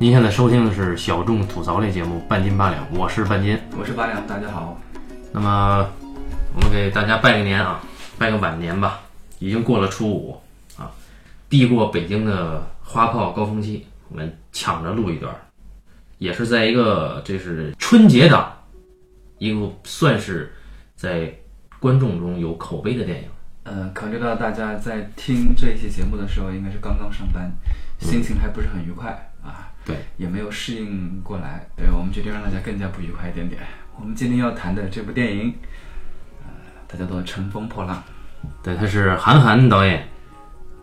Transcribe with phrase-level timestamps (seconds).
[0.00, 3.60] 您现在收听的是小众吐槽类节目《半斤八两》，我是半斤。
[3.78, 4.80] 我是八两，大家好。
[5.30, 5.86] 那么，
[6.54, 7.82] 我们给大家拜个年啊，
[8.16, 9.02] 拜个晚年吧。
[9.40, 10.40] 已经过了初五
[10.78, 10.90] 啊，
[11.50, 15.36] 避过北京的花炮高峰期，我们抢着录一段，
[16.16, 18.50] 也是在一个这是春节档，
[19.36, 20.50] 一个算是
[20.96, 21.30] 在
[21.78, 23.28] 观众中有口碑的电影。
[23.64, 27.52] 呃，考虑到大家在听这期节目的时候，应该是刚刚上班，
[27.98, 33.60] 心情还不是很愉快啊，对，也没有适应过来，对我们决定让大家更加不愉快一点点。
[33.98, 35.54] 我们今天要谈的这部电影，
[36.42, 36.48] 呃，
[36.88, 37.96] 它叫做《乘风破浪》。
[38.62, 40.08] 对，他是韩寒导演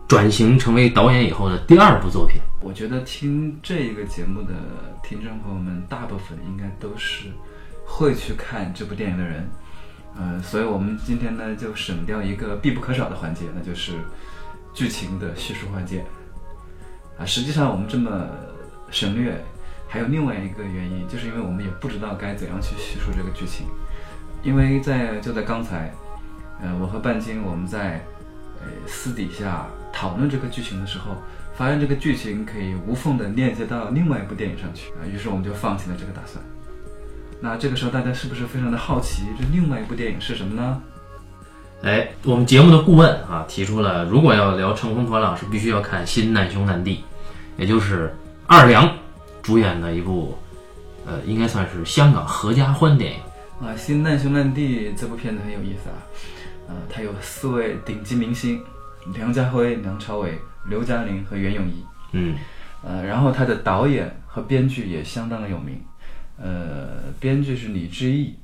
[0.06, 2.40] 转型成为导演以后的第二部作品。
[2.60, 4.54] 我觉得听这一个节目的
[5.02, 7.24] 听众朋友们，大部分应该都是
[7.84, 9.48] 会去看这部电影的人。
[10.16, 13.92] 呃，所以我们今天呢就省掉一个必不可少的环节，那就是
[14.72, 16.04] 剧情的叙述环节。
[17.18, 18.28] 啊，实际上我们这么
[18.90, 19.42] 省略，
[19.88, 23.66] 还有另外一个原因，就是因为我们也不知道该怎样去叙述这个剧情。
[24.42, 25.92] 因为在就在刚才，
[26.62, 28.04] 呃，我和半斤我们在
[28.60, 31.16] 呃私底下讨论这个剧情的时候，
[31.54, 36.42] 发现这个剧情可以无缝的链接到另外一部电影上去啊，于是我们就放弃了这个打算。
[37.40, 40.82] 那这个时候大家是不是非常的好奇，这另外一部电影是什么呢？
[41.82, 46.96] 哎，我们节目的顾问啊提出了，如果要聊《乘风破浪》，是必须要看《新难兄难弟》，
[47.60, 48.12] 也就是
[48.50, 48.90] 二梁
[49.42, 50.34] 主演的一部，
[51.04, 53.18] 呃，应该算是香港合家欢电影。
[53.60, 55.96] 啊，《新难兄难弟》这部片子很有意思啊，
[56.66, 58.58] 呃，它有四位顶级明星，
[59.14, 61.84] 梁家辉、梁朝伟、刘嘉玲和袁咏仪。
[62.12, 62.36] 嗯，
[62.82, 65.78] 呃，然后他的导演和编剧也相当的有名。
[66.40, 68.34] 呃，编剧是李志毅，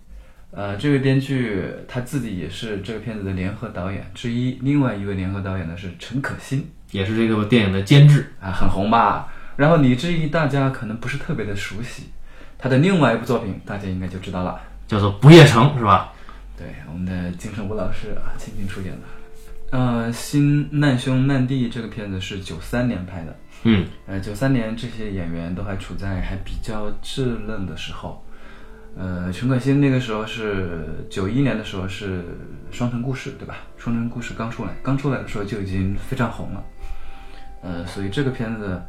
[0.51, 4.59] 呃，这位编剧他自己也是这个片子的联合导演之一。
[4.61, 9.33] 另外一位联合导演呢是陈可辛，也是这个电影的监制啊，很红吧？
[9.57, 12.05] 然后李志毅大家可能不是特别的熟悉，
[12.59, 16.13] 他的另外一部作品大家应该就知道了，叫做《不夜城》，是吧？
[16.57, 19.07] 对，我们的金城武老师啊亲自出演的。
[19.71, 23.37] 呃，《新难兄难弟》这个片子是九三年拍的。
[23.65, 28.25] 嗯，呃，九三年这些演员都还处在还比较稚嫩的时候，
[28.97, 32.19] 呃，陈可辛那个时候是九一年的时候是
[32.71, 33.57] 《双城故事》，对吧？
[33.83, 36.65] 《双城故事》刚出来，刚出来的时候就已经非常红了，
[37.63, 38.81] 呃，所以这个片子，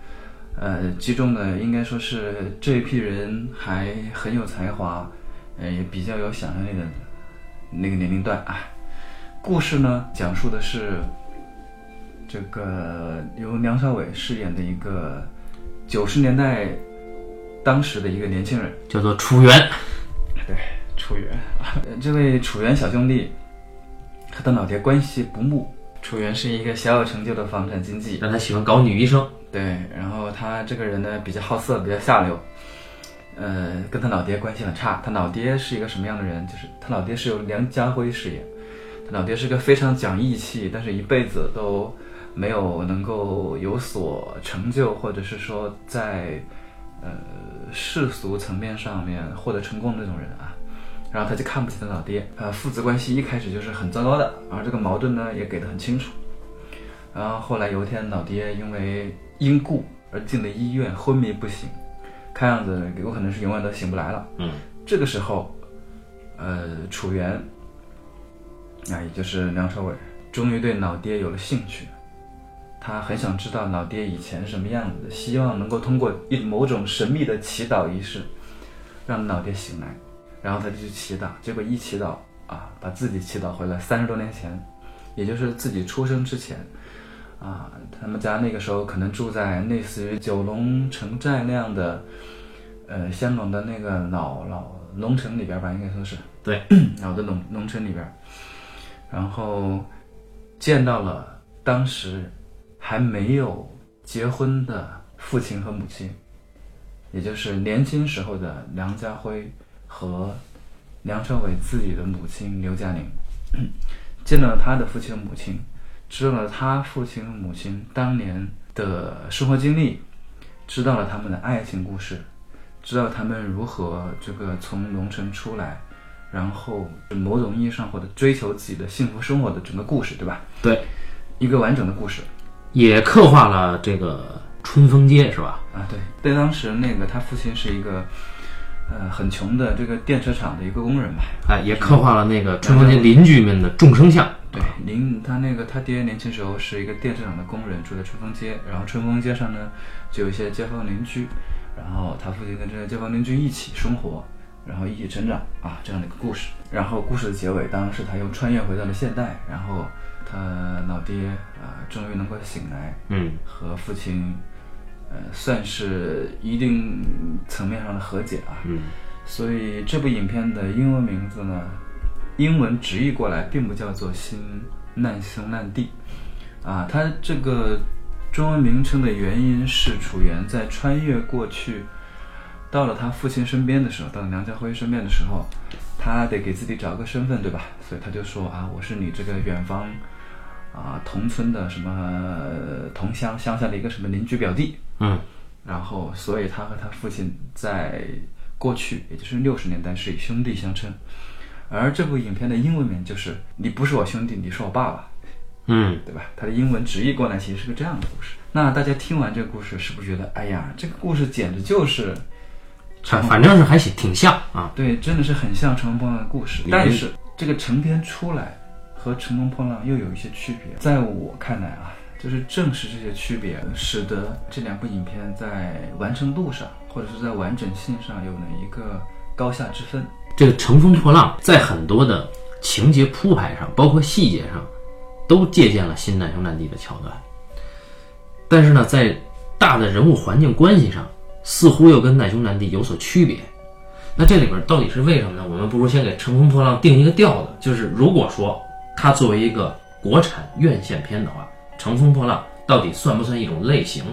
[0.60, 5.10] 呃，击中的应该说是这一批人还很有才华，
[5.60, 6.86] 呃，也比较有想象力的
[7.72, 8.60] 那个年龄段啊。
[9.42, 11.00] 故事呢，讲述的是。
[12.28, 15.26] 这个由梁朝伟饰演的一个
[15.88, 16.68] 九十年代
[17.64, 19.52] 当时的一个年轻人，叫做楚原。
[20.48, 20.56] 对，
[20.98, 23.32] 楚原啊，这位楚原小兄弟
[24.34, 25.74] 和他老爹关系不睦。
[26.06, 29.28] 楚原是一个小有成就的房产经纪，但他喜欢搞女医生。
[29.52, 29.62] 对，
[29.92, 32.40] 然后他这个人呢比较好色，比较下流，
[33.36, 35.02] 呃，跟他老爹关系很差。
[35.04, 36.46] 他老爹是一个什么样的人？
[36.46, 38.44] 就是他老爹是由梁家辉饰演，
[39.10, 41.92] 他老爹是个非常讲义气，但是一辈子都。
[42.38, 46.38] 没有能够有所成就，或者是说在
[47.02, 47.10] 呃
[47.72, 50.52] 世俗层面上面获得成功的那种人啊，
[51.16, 56.12] 然后他就看不起他老爹，呃，父子关系一开始就是很糟糕的，而这个矛盾呢也给得很清楚。
[57.14, 61.70] 然后后来有一天，老爹因为因故而进了医院，昏迷不醒，
[62.34, 64.28] 看样子有可能是永远都醒不来了。
[64.40, 64.52] 嗯，
[64.86, 65.56] 这个时候，
[66.38, 67.32] 呃，楚原，
[68.92, 69.94] 啊，也就是梁朝伟，
[70.34, 71.88] 终于对老爹有了兴趣。
[72.82, 78.22] 他很想知道老爹以前什么样子，希望能够通过一某种神秘的祈祷仪式，
[79.08, 79.96] 让老爹醒来。
[80.46, 84.64] 然后他就去祈祷，结果一祈祷啊，把自己祈祷回来三十多年前，
[85.16, 86.56] 也就是自己出生之前，
[87.40, 92.06] 啊，他们家那个时候可能住在类似于九龙城寨那样的，
[92.88, 96.62] 呃，香港的那个老老农城里边吧，应该说是对，
[97.02, 98.06] 老的农农村里边，
[99.12, 99.84] 然后
[100.60, 102.32] 见到了当时。
[102.88, 103.68] 还没有
[104.04, 104.88] 结婚的
[105.18, 106.08] 父亲和母亲，
[107.12, 109.52] 也就是年轻时候的梁家辉
[109.98, 110.36] 和
[111.04, 113.10] 梁朝伟自己的母亲刘嘉玲，
[114.26, 115.58] 见到了他的父亲和母亲，
[116.10, 120.02] 知道了他父亲和母亲当年的生活经历，
[120.68, 122.22] 知道了他们的爱情故事，
[122.84, 125.80] 知道他们如何这个从农村出来，
[126.30, 130.42] 然后某种意义上或者追求自己的幸福生活的整个故事，对吧？
[130.62, 130.84] 对，
[131.40, 132.22] 一个完整的故事。
[132.74, 135.62] 也刻画了这个春风街是吧？
[135.74, 138.04] 啊，对，在当时那个他父亲是一个，
[138.90, 141.24] 呃，很穷的这个电车厂的一个工人吧。
[141.50, 144.30] 哎，也刻画了那个春风街邻居们的众生相。
[144.52, 149.72] 对，邻他那个他爹年轻时候是一个电车厂的工人，住在春风街，然后春风街上呢
[150.12, 151.28] 就有一些街坊邻居，
[151.76, 154.24] 然后他父亲跟这些街坊邻居一起生活，
[154.66, 156.52] 然后一起成长啊，这样的一个故事。
[156.72, 159.86] 然后故事的结尾当然是他又穿越回到了现代，然后
[160.26, 160.38] 他
[160.88, 161.28] 老爹
[161.62, 164.34] 啊终于能够醒来，嗯和父亲
[165.16, 167.02] 呃算是一定
[167.48, 168.60] 层面上的和解啊。
[168.66, 168.80] 嗯
[169.28, 171.64] 所以这部影片的英文名字呢，
[172.38, 174.40] 英文直译过来并不叫做《新
[174.94, 175.90] 难兄难弟》，
[176.68, 177.80] 啊，它这个
[178.32, 181.86] 中文名称的原因是楚原在穿越过去，
[182.70, 185.48] 到了他父亲身边的时候，到了梁家辉身边的时候，
[185.98, 187.62] 他得给自己找个身份，对吧？
[187.82, 189.88] 所以他就说啊，我是你这个远方
[190.76, 195.18] 啊同村的什么呃同乡乡下的一个什么邻居表弟，嗯
[195.66, 198.04] 然后，所以他和他父亲在
[198.60, 200.94] 过去，也就是六十年代是以兄弟相称。
[201.70, 205.08] 而这部影片的英文名就是“你不是我兄弟，你是我爸爸
[205.66, 206.22] 嗯”，对吧？
[206.36, 208.36] 它的英文直译过来其实是个这样的故事。
[208.52, 212.14] 那大家听完这个故事，是不是觉得，哎呀，这个故事简直就是，
[213.04, 214.72] 反反正是还挺挺像啊。
[214.76, 218.56] 对，真的是很像《乘风破浪》的故事但是这个成片出来
[219.06, 220.76] 和《乘风破浪》又有一些区别。
[220.80, 229.00] 在我看来啊，就是正是这些区别，使得这两部影片在完成度上，或者是在完整性上有了一个
[229.36, 230.04] 高下之分。
[230.36, 232.28] 这个《乘风破浪》在很多的
[232.64, 234.66] 情节铺排上，包括细节上，
[235.28, 237.14] 都借鉴了《新难兄难弟》的桥段。
[238.50, 239.16] 但是呢，在
[239.60, 241.08] 大的人物环境关系上，
[241.44, 243.38] 似乎又跟《难兄难弟》有所区别。
[244.18, 245.46] 那这里边到底是为什么呢？
[245.48, 248.60] 我们不如先给《乘风破浪》定一个调子，就是如果说
[248.96, 251.48] 它作为一个国产院线片的话，
[251.82, 254.04] 《乘风破浪》到底算不算一种类型？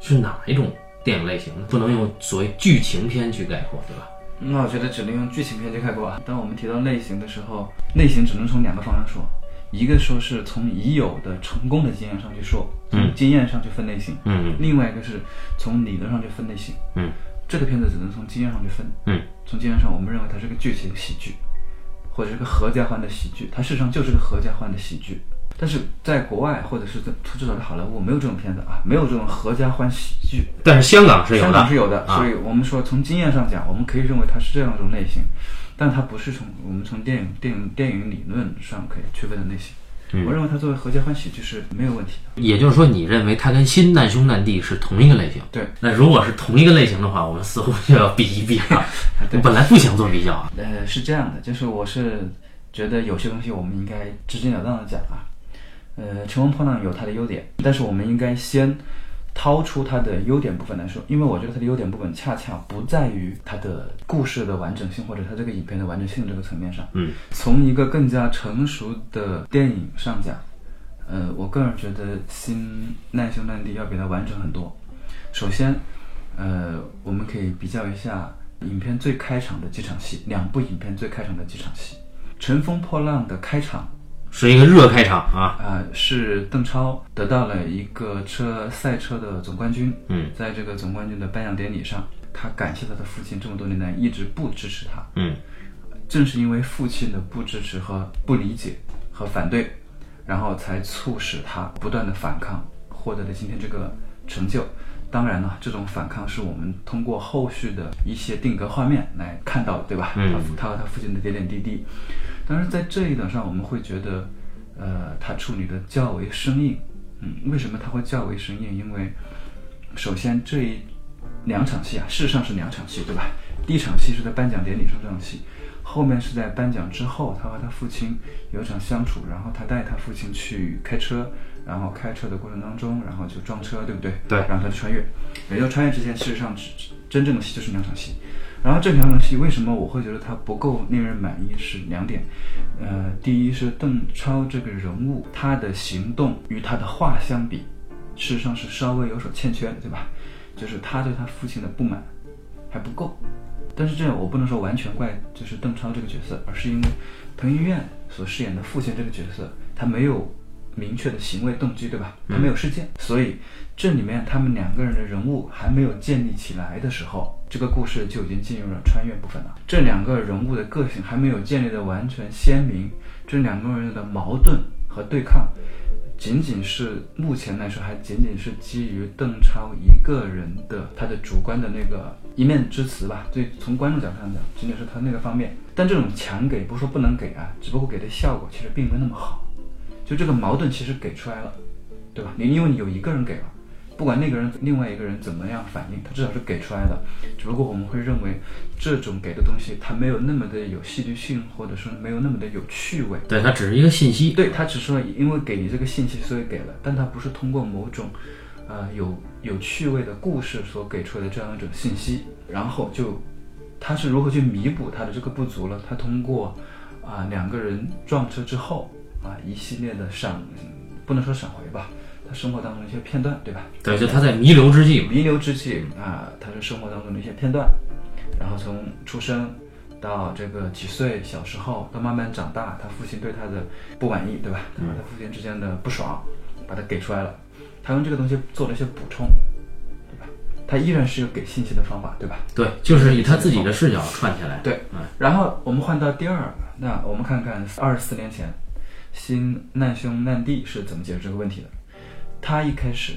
[0.00, 0.70] 是哪一种
[1.04, 1.66] 电影类型呢？
[1.68, 4.08] 不能用所谓剧情片去概括，对吧？
[4.40, 6.20] 那我觉得只能用剧情片去概括啊。
[6.26, 9.22] 当我们提到类型的时候，类型只能从两个方向说，
[9.70, 15.20] 一个说是从已有的成功的经验上去说，从经验上去分类型；嗯另外一个是
[15.56, 16.74] 从理论上去分类型。
[16.96, 17.12] 嗯
[17.46, 18.84] 这个片子只能从经验上去分。
[19.06, 21.36] 嗯从经验上，我们认为它是个剧情喜剧，
[22.12, 23.48] 或者是个合家欢的喜剧。
[23.50, 25.22] 它事实上就是个合家欢的喜剧。
[25.58, 30.48] 但是在国外，或者是在至少在好莱坞，没有这种片子啊，没有这种合家欢喜剧。
[30.64, 35.22] 但是香港是有的，香港是有的，啊所以我们说从经验上讲，我们可以认为它是这样一种类型，
[35.76, 39.74] 但它不是从我们从电影电影电影理论上可以区分的类型。
[40.12, 42.42] 嗯我认为它作为合家欢喜剧是没有问题的。
[42.42, 45.40] 也就是说，你认为它跟《新难兄难弟》是同一个类型？
[45.50, 48.84] 对，那如果是同一个类型的话，我们似乎就要比一比了。
[49.42, 52.28] 本来不想做比较啊，呃，是这样的，就是我是
[52.72, 55.24] 觉得有些东西我们应该直截了当的讲啊。
[55.96, 58.74] 呃，乘风破浪有它的优点，但是我们应该先
[59.34, 66.86] 掏出它的优点部分来说，因为我觉得它的优点部分恰恰不在于它的故事的完整性或者它这个影片的完整性这个层面上。
[66.92, 70.36] 嗯，从一个更加成熟的电影上讲，
[71.08, 74.76] 呃，我个人觉得《新难兄难弟》要比它完整很多。
[75.32, 75.74] 首先，
[76.36, 78.30] 呃，我们可以比较一下
[78.60, 81.96] 影片最开场的几场戏，两部影片最开场的几场戏。
[82.38, 83.88] 《乘风破浪》的开场
[84.32, 85.54] 是一个热开场啊。
[85.62, 89.94] 啊、是邓超得到了一个车赛车的总冠军。
[90.08, 92.02] 嗯在这个总冠军的颁奖典礼上，
[92.32, 95.00] 他感谢他的父亲这么多年来一直不支持他。
[95.14, 95.36] 嗯
[96.08, 98.76] 正是因为父亲的不支持和不理解
[99.12, 99.70] 和反对，
[100.26, 103.94] 然后才促使他不断的反抗，获得了今天这个
[104.26, 104.66] 成就。
[105.10, 110.12] 当然了，这种反抗是我们通过后续的一些定格画面来看到的，对吧？
[110.16, 111.84] 嗯他他和他父亲的点点滴滴。
[112.46, 114.28] 当然，在这一点上，我们会觉得，
[114.76, 116.78] 呃，他处理的较为生硬。
[117.20, 118.76] 嗯，为什么他会较为生硬？
[118.76, 119.12] 因为
[119.94, 120.80] 首先这一
[121.44, 123.30] 两场戏啊，事实上是两场戏，对吧？
[123.66, 125.42] 第一场戏是在颁奖典礼上这场戏，
[125.84, 128.18] 后面是在颁奖之后，他和他父亲
[128.52, 131.30] 有一场相处，然后他带他父亲去开车，
[131.64, 134.14] 然后开车的过程当中，然后就撞车，对不对？
[134.28, 135.04] 对然后他穿越，
[135.48, 136.56] 也就穿越之前，事实上
[137.08, 138.16] 真正的戏就是两场戏。
[138.64, 141.52] 然后这两场戏为什么我会觉得它不够令人满意？
[141.58, 142.22] 是两点，
[142.80, 147.64] 呃，第一是邓超这个人物，他的行动与他的话相比，
[148.14, 150.06] 事实上是稍微有所欠缺的，对吧？
[150.54, 152.02] 就是他对他父亲的不满
[152.70, 153.18] 还不够。
[153.74, 156.88] 但是这样我不能说完全怪就是邓超这个角色，而是因为
[157.36, 160.32] 彭于晏所饰演的父亲这个角色，他没有
[160.76, 162.16] 明确的行为动机，对吧？
[162.28, 163.38] 他没有事件，所以
[163.76, 169.54] 这里面他们两个人的人物还没有建立起来的时候，这个故事就已经进入了穿越部分了。
[169.66, 172.90] 这两个人物的个性还没有建立的完全鲜明，
[173.26, 175.46] 这两个人的矛盾和对抗，
[176.16, 183.26] 仅仅是目前来说还仅仅是基于邓超一个人的他的主观的那个一面之词吧。
[183.30, 185.54] 对，从观众角度上讲，仅仅是他那个方面。
[185.74, 189.44] 但这种强给不是说不能给啊，只不过给的效果其实并没那么好。
[190.06, 191.52] 就这个矛盾其实给出来了，
[192.14, 192.32] 对吧？
[192.34, 193.44] 你因为你有一个人给了，
[194.02, 197.00] 不不管那个人另外一个人怎么样反应，他至少是给出来的。
[197.38, 198.40] 只不过我们会认为
[198.76, 203.16] 这种给的东西，它没有那么的有戏剧性，或者说没有那么的有趣味。
[203.28, 204.32] 对，它只是一个信息。
[204.32, 208.10] 对，他只是说因为给你这个信息，所以给了，但他不是通过某种，
[208.66, 213.22] 呃，有有趣味的故事所给出来的这样一种信息，然后就
[213.78, 215.80] 他是如何去弥补他的这个不足了？
[215.88, 216.58] 他通过
[217.06, 218.90] 啊两个人撞车之后
[219.22, 220.42] 啊一系列的闪，
[221.06, 221.88] 不能说闪回吧，
[222.32, 223.60] 他生活当中的一些片段，对吧？
[223.82, 225.02] 对，就他在弥留之际。
[225.02, 227.68] 弥留之际啊，他是生活当中的一些片段，
[228.40, 229.54] 然后从出生
[230.00, 233.62] 到这个几岁，小时候到慢慢长大，他父亲对他的
[233.98, 234.60] 不满意，对吧？
[234.74, 236.22] 他和他父亲之间的不爽，
[236.66, 237.34] 把他给出来了。
[237.82, 239.28] 他用这个东西做了一些补充，
[240.08, 240.26] 对吧？
[240.66, 242.38] 他依然是有给信息的方法，对吧？
[242.54, 244.58] 对，就是以他自己的视角串起来。
[244.62, 248.50] 对，嗯，然后我们换到第二，那我们看看二十四年前，
[249.12, 251.68] 新难兄难弟是怎么解决这个问题的。
[252.42, 253.14] 他一开始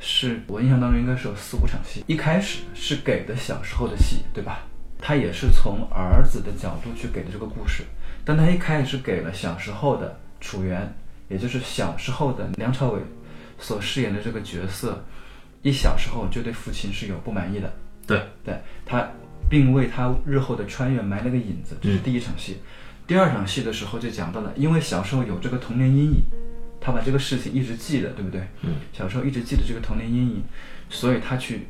[0.00, 4.60] 是我印象当中应该是有四五场戏，一开始是给的小时候的戏，对吧？
[4.98, 7.84] 他也是从儿子的角度去给的这个故事，
[8.24, 10.90] 但他一开始是给了小时候的楚原，
[11.28, 13.00] 也就是小时候的梁朝伟
[13.58, 15.04] 所饰演的这个角色，
[15.60, 17.70] 一小时候就对父亲是有不满意的，
[18.06, 19.06] 对，对他，
[19.50, 22.56] 并为他日后的穿越埋了个引子，这是第一场戏。
[23.06, 26.22] 第二场戏的时候就讲到了，因为小时候有这个童年阴影，
[26.86, 28.46] 他把这个事情一直记得，对不对？
[28.62, 30.44] 嗯，小时候一直记得这个童年阴影，
[30.88, 31.66] 所以他去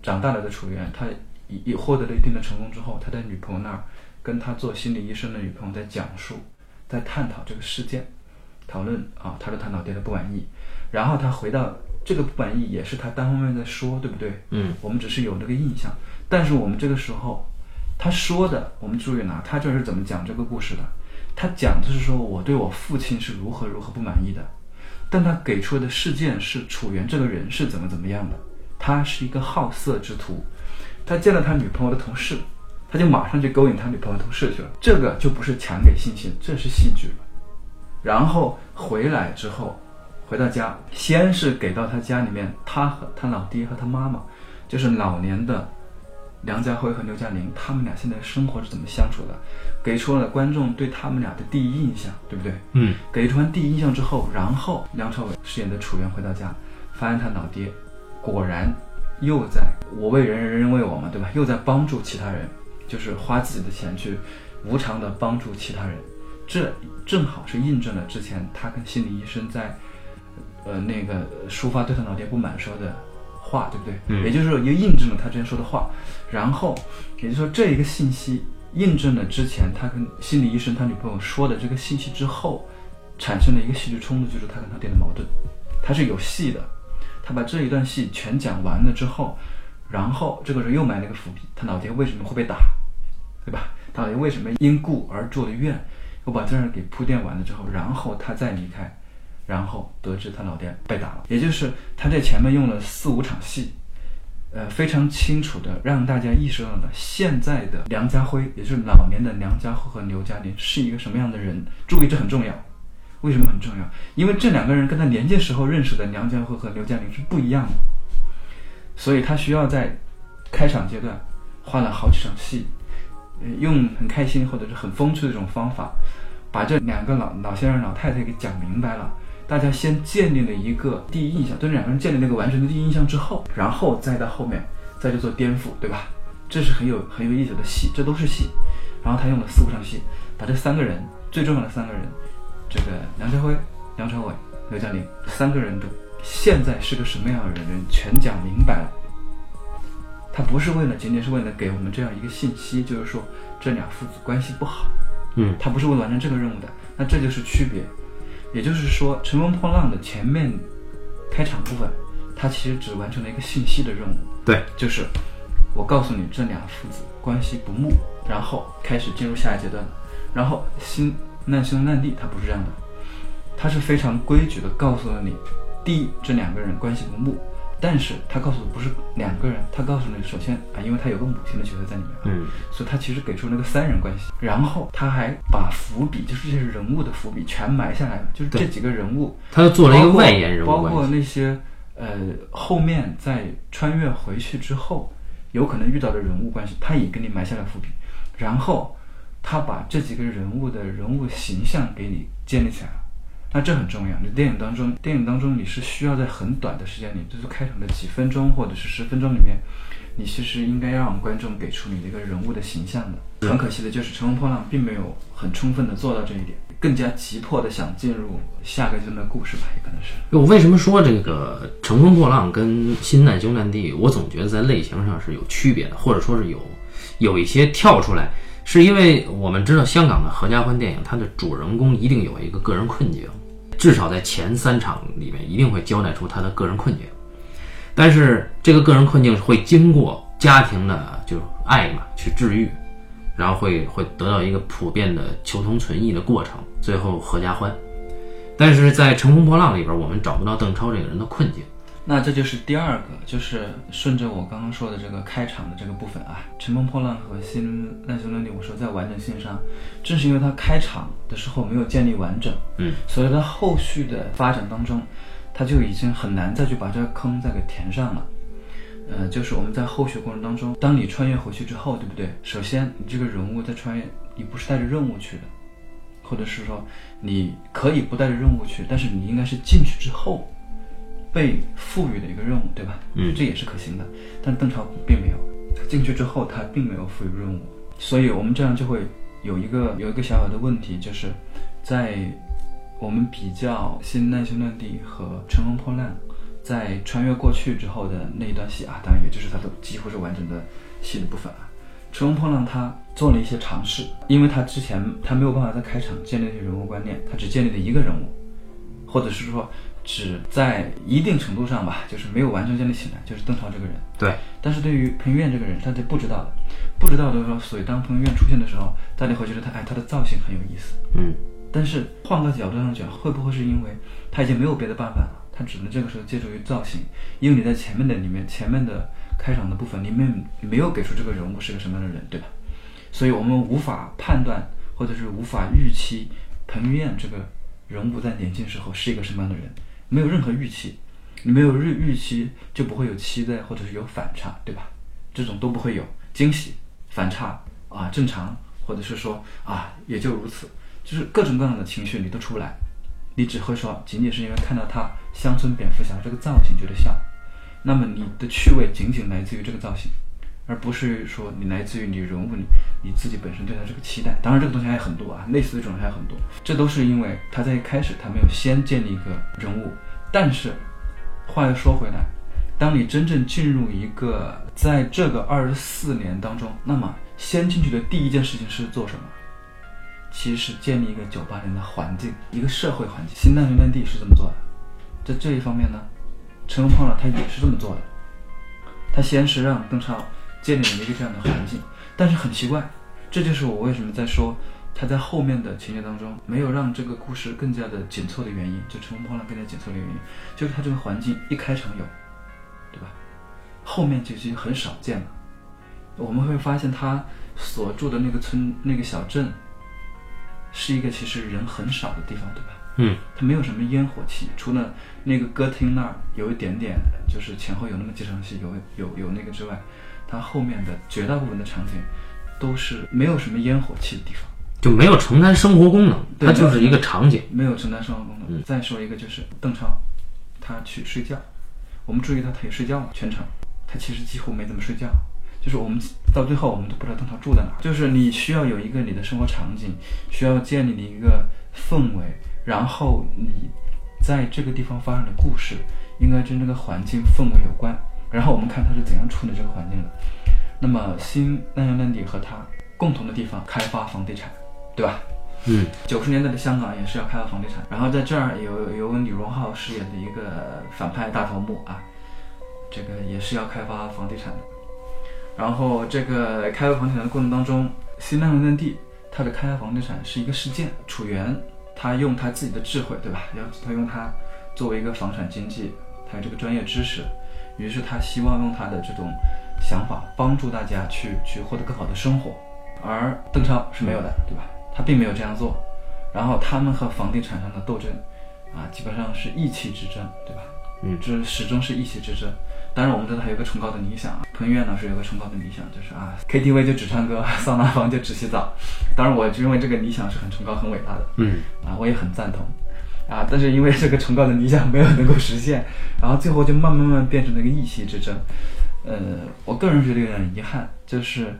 [0.00, 1.06] 长大了的楚原，他
[1.48, 3.82] 已已获得了一定的成功之后，他在女朋友那儿
[4.22, 6.36] 跟他做心理医生的女朋友在讲述，
[6.88, 8.06] 在探讨这个事件，
[8.68, 10.46] 讨论啊，他对他老爹的不满意，
[10.92, 14.40] 然后他回到这个不满意也是他单方面在说，对不对？
[14.50, 15.90] 嗯，我们只是有那个印象，
[16.28, 17.44] 但是我们这个时候
[17.98, 20.82] 他说的，我们注意拿，他这是怎么讲这个故事的？
[21.34, 24.46] 他讲的是说我对我父亲是如何如何不满意的，
[25.10, 28.36] 但他给出的事件是楚原这个人是怎么怎么样的，
[28.78, 30.42] 他是一个好色之徒，
[31.04, 32.36] 他见了他女朋友的同事，
[32.88, 37.24] 他就马上就勾引他女朋友同事去了，这个就不是强给信息，这是戏剧了。
[38.02, 39.78] 然后回来之后，
[40.28, 44.22] 回到家，先是给到他家里面，他和他老爹和他妈妈，
[44.68, 45.68] 就是老年的
[46.42, 49.38] 梁家辉和刘嘉玲，他们俩现在生活是怎么相处的，
[49.82, 52.52] 给出了观众对他们俩的第一印象，对不对？
[52.72, 56.54] 嗯，给出完第一印象之后，然后梁朝伟饰演的楚原回到家，
[56.94, 57.70] 发现他老爹
[58.22, 58.74] 果然
[59.20, 61.28] 又在我为人人，人人为我嘛，对吧？
[61.34, 62.48] 又在帮助其他人，
[62.88, 64.18] 就是花自己的钱去
[64.64, 65.96] 无偿的帮助其他人，
[66.46, 66.72] 这
[67.04, 69.76] 正好是印证了之前他跟心理医生在
[70.64, 72.96] 呃那个抒发对他老爹不满说的
[73.40, 73.94] 话，对不对？
[74.08, 75.90] 嗯也就是说，又印证了他之前说的话，
[76.30, 76.74] 然后
[77.16, 78.44] 也就是说这一个信息
[78.74, 82.68] 印证了之前他跟心理医生他女朋友说的这个信息之后，
[83.18, 85.26] 产生了一个戏剧冲突，就是他跟他爹的矛盾，
[85.82, 86.60] 他是有戏的。
[87.22, 89.38] 他把这一段戏全讲完了之后，
[89.88, 92.56] 然后这个人又埋了个伏笔，他老爹为什么会被打，
[93.44, 93.68] 对吧？
[93.92, 95.78] 他老爹为什么因故而住的院？
[96.24, 98.99] 我把这儿给铺垫完了之后，然后他再离开，
[99.50, 103.72] 然后得知他老爹被打了，也就是他在前面用了四五场戏，
[104.54, 111.66] 呃，非常清楚的让大家意识到了现在的梁家辉，也就是老年的梁家辉和刘嘉玲是一个什么样的人。
[111.88, 112.54] 注意，这很重要。
[113.22, 113.84] 为什么很重要？
[114.14, 117.72] 因为这两个人跟他年轻时候认识的梁家辉和刘嘉玲是不一样的，
[118.94, 119.98] 所以他需要在
[120.52, 121.18] 开场阶段
[121.64, 122.66] 花了好几场戏，
[123.58, 125.90] 用很开心或者是很风趣的这种方法，
[126.52, 129.12] 把这两个老老先生老太太给讲明白了。
[129.50, 134.64] 大家先建立了一个第一印象，对这两个人建立那个完整的第一印象之后，然后再到后面
[135.00, 136.04] 再去做颠覆，对吧？
[136.48, 138.48] 这是很有很有意思的戏，这都是戏。
[139.02, 140.02] 然后他用了四五场戏，
[140.38, 141.02] 把这三个人
[141.32, 142.02] 最重要的三个人，
[142.68, 143.52] 这个梁家辉、
[143.96, 144.32] 梁朝伟、
[144.70, 145.86] 刘嘉玲三个人的
[146.22, 148.92] 现在是个什么样的人，全讲明白了。
[150.32, 153.20] 他不是为了仅仅是为了给我们这样一个信息，就是说
[153.58, 154.86] 这俩父子关系不好，
[155.34, 156.68] 嗯，他不是为了完成这个任务的。
[156.96, 157.82] 那这就是区别，
[158.52, 160.52] 也就是说，《乘风破浪》的前面
[161.30, 161.88] 开场部分，
[162.36, 165.06] 它其实只完成了一个信息的任务，对，就是
[165.74, 167.92] 我告诉你这俩父子关系不睦，
[168.28, 169.88] 然后开始进入下一阶段了。
[170.34, 171.14] 然后新
[171.44, 172.70] 难兄难弟，他不是这样的，
[173.56, 175.34] 他是非常规矩的告诉了你，
[175.84, 177.38] 第一，这两个人关系不睦，
[177.80, 191.06] 但是他告诉的不是两个人，他告诉你，首先啊，因为他有个母亲的角色在里面，嗯，所以他其实给出那个三人关系，然后他还把伏笔，就是这些人物的伏笔全埋下来了，就是这几个人物，他又做了一个外延人物包括。
[191.06, 191.58] 那些
[191.96, 192.08] 呃
[192.50, 195.12] 后面在穿越回去之后，
[195.52, 197.88] 有可能遇到的人物关系，他也给你埋下了伏笔，
[198.36, 198.96] 然后
[199.42, 202.99] 他把这几个人物的人物形象给你建立起来了，
[203.52, 204.16] 那这很重要。
[204.22, 209.56] 你电影当中，电影当中你是需要在很短的时间里，就是开场的几分钟或者是十分钟里面，
[210.16, 213.48] 你其实应该让观众给出你的一个人物的形象的。
[213.48, 220.12] 很可惜的就是《乘风破浪》并没有很充分的做到这一点，更加急迫的想进入下个阶段的故事吧，也可能是。
[220.30, 226.60] 我为什么说这个《乘风破浪》跟《新难兄难弟》，我总觉得在类型上是有区别的，或者说是有
[227.18, 228.30] 有一些跳出来，
[228.72, 233.24] 是因为我们知道香港的合家欢电影，它的主人公一定有一个个人困境，
[233.76, 237.04] 至少在前三场里面一定会交代出他的个人困境，
[237.96, 242.70] 但是这个个人困境会经过家庭的就是爱嘛去治愈，
[243.36, 247.74] 然后会会得到一个普遍的求同存异的过程，最后合家欢。
[248.56, 251.64] 但是在《乘风破浪》里边，我们找不到邓超这个人的困境。
[252.10, 259.56] 那这就是第二个，就是顺着我刚刚说的这个开场的这个部分啊，《乘风破浪》和《新难兄难弟》，我说在完整性上，
[260.02, 265.00] 正是因为它开场的时候没有建立完整，嗯，所以它后续的发展当中，
[265.54, 268.26] 它就已经很难再去把这个坑再给填上了。
[269.08, 272.28] 呃，就是我们在后续过程当中，当你穿越回去之后，对不对？
[272.42, 275.42] 首先，你这个人物在穿越，你不是带着任务去的，
[276.24, 276.84] 或者是说
[277.20, 280.52] 你可以不带着任务去，但是你应该是进去之后
[281.32, 282.98] 被赋予的一个任务，对吧？
[283.14, 284.04] 嗯这也是可行的。
[284.42, 285.36] 但邓超并没有，
[285.74, 287.60] 他进去之后他并没有赋予任务，
[287.98, 289.00] 所以我们这样就会
[289.42, 291.28] 有一个有一个小小的问题，就是
[291.82, 292.16] 在
[292.98, 296.06] 我们比较《新难兄难弟》和《乘风破浪》
[296.62, 300.62] 在穿越过去之后的那一段戏啊，当然也就是它的几乎是完整的
[301.00, 301.70] 戏的部分啊。
[302.16, 308.28] 《乘风破浪》他做了一些尝试，因为他之前他没有办法在开场建立一些人物观念，他只建立了一个人物，
[309.06, 309.66] 或者是说
[310.04, 313.94] 只在一定程度上吧，就是没有完全建立起来，就是邓超这个人。
[314.18, 316.52] 对，但是对于彭于晏这个人，大家不知道的，
[316.98, 320.96] 不知道的时候，所以当彭于晏出现的时候，大家会觉得他哎他的造型很有意思。
[321.14, 321.34] 嗯，
[321.70, 323.90] 但是换个角度上讲，会不会是因为
[324.30, 327.02] 他已经没有别的办法了，他只能这个时候借助于造型，
[327.38, 329.08] 因为你在前面的里面前面的
[329.38, 332.46] 开场的部分里面没有给出这个人物是个什么样的人，对吧？
[333.12, 336.28] 所以我们无法判断或者是无法预期
[336.66, 337.36] 彭于晏这个
[337.88, 339.68] 人物在年轻时候是一个什么样的人，
[340.10, 340.98] 没有任何预期，
[341.44, 344.90] 你没有预预期就不会有期待或者是有反差，对吧？
[345.32, 346.74] 这种都不会有惊喜、
[347.08, 350.68] 反差啊，正常，或者是说啊也就如此，
[351.04, 352.74] 就是各种各样的情绪你都出不来，
[353.36, 357.16] 你只会说仅仅是因为看到他乡村蝙蝠侠这个造型觉得笑，
[357.84, 360.10] 那么你的趣味仅仅来自于这个造型，
[360.70, 362.64] 而不是说你来自于你人物你
[363.02, 364.38] 你自己本身对他这个期待。
[364.40, 369.90] 当然这个东西还有很多啊，类似的这种还有很多，这都是因为他在一开始他没有先建立一个人物，
[370.32, 370.72] 但是
[371.48, 372.24] 话又说回来。
[372.78, 379.20] 当你真正进入一个在这个二十四年当中，那么先进去的第一件事情是做什么？
[380.32, 383.34] 其实是建立一个九八年的环境，一个社会环境。
[383.34, 384.54] 新难兄难弟是这么做的，
[385.24, 386.00] 在这一方面呢，
[386.68, 388.00] 乘风破浪他也是这么做的。
[389.12, 390.24] 他先是让邓超
[390.62, 391.80] 建立了一个这样的环境，
[392.16, 392.88] 但是很奇怪，
[393.30, 394.56] 这就是我为什么在说
[394.94, 400.14] 他在后面的情节当中没有让这个故事更加的紧凑的原因，就乘风破浪更加紧凑的原因，
[400.56, 402.04] 就是他这个环境一开场有。
[402.92, 403.06] 对吧？
[403.84, 405.26] 后面就已经很少见了。
[406.16, 409.52] 我们会发现他所住的那个村、那个小镇，
[410.72, 412.70] 是一个其实人很少的地方，对吧？
[412.96, 414.92] 嗯，它没有什么烟火气，除了
[415.22, 419.80] 那个歌厅那儿有一点点，就是前后有那么几场戏有有有那个之外，
[420.30, 421.94] 它后面的绝大部分的场景
[422.58, 424.42] 都是没有什么烟火气的地方，
[424.80, 427.42] 就没有承担生活功能，对它就是一个场景。
[427.50, 428.46] 没有承担生活功能。
[428.48, 429.96] 嗯再说一个就是邓超，
[430.60, 431.36] 他去睡觉，
[432.04, 433.44] 我们注意到他也睡觉了，全程
[433.86, 435.08] 他其实几乎没怎么睡觉。
[435.62, 436.00] 就是我们
[436.32, 437.76] 到最后，我们都不知道邓超住在哪儿。
[437.80, 439.94] 就是你需要有一个你的生活场景，
[440.30, 442.24] 需要建立的一个氛围，
[442.64, 443.70] 然后你
[444.22, 445.76] 在这个地方发生的故事，
[446.18, 447.96] 应该跟这个环境氛围有关。
[448.30, 450.08] 然后我们看他是怎样处理这个环境的。
[450.78, 452.56] 那么新难兄难弟和他
[452.96, 454.50] 共同的地方，开发房地产，
[454.96, 455.20] 对吧？
[455.66, 462.02] 嗯，九十年代的香港也是要开发房地产，然后在这儿有有李荣浩饰演的一个反派大头目啊，
[462.90, 464.58] 这个也是要开发房地产的。
[465.58, 468.96] 然后这个开发房地产的过程当中，新难兄难弟
[469.30, 471.54] 他的开发房地产是一个事件，楚原
[471.94, 473.42] 他用他自己的智慧，对吧？
[473.54, 474.32] 要他用他
[474.74, 475.92] 作为一个房产经济，
[476.30, 477.22] 他有这个专业知识，
[477.80, 479.32] 于是他希望用他的这种
[479.80, 482.54] 想法帮助大家去去获得更好的生活，
[483.02, 484.64] 而邓超是没有的，对吧？
[484.94, 485.74] 他并没有这样做，
[486.34, 488.10] 然后他们和房地产商的斗争，
[488.74, 490.16] 啊，基本上是意气之争，
[490.46, 490.62] 对吧？
[491.02, 492.52] 嗯这始终是意气之争。
[492.92, 498.74] 当然，我们知道他有个崇高的理想啊，彭于晏老师有个崇高的理想，就是啊，KTV 就只唱歌，桑拿房就只洗澡。
[499.16, 501.24] 当然，我认为这个理想是很崇高、很伟大的。
[501.36, 502.66] 嗯，啊，我也很赞同。
[503.30, 505.84] 啊，但是因为这个崇高的理想没有能够实现，
[506.20, 508.34] 然后最后就慢慢慢慢变成了一个意气之争。
[509.04, 509.16] 呃，
[509.64, 511.54] 我个人觉得有点遗憾，就是，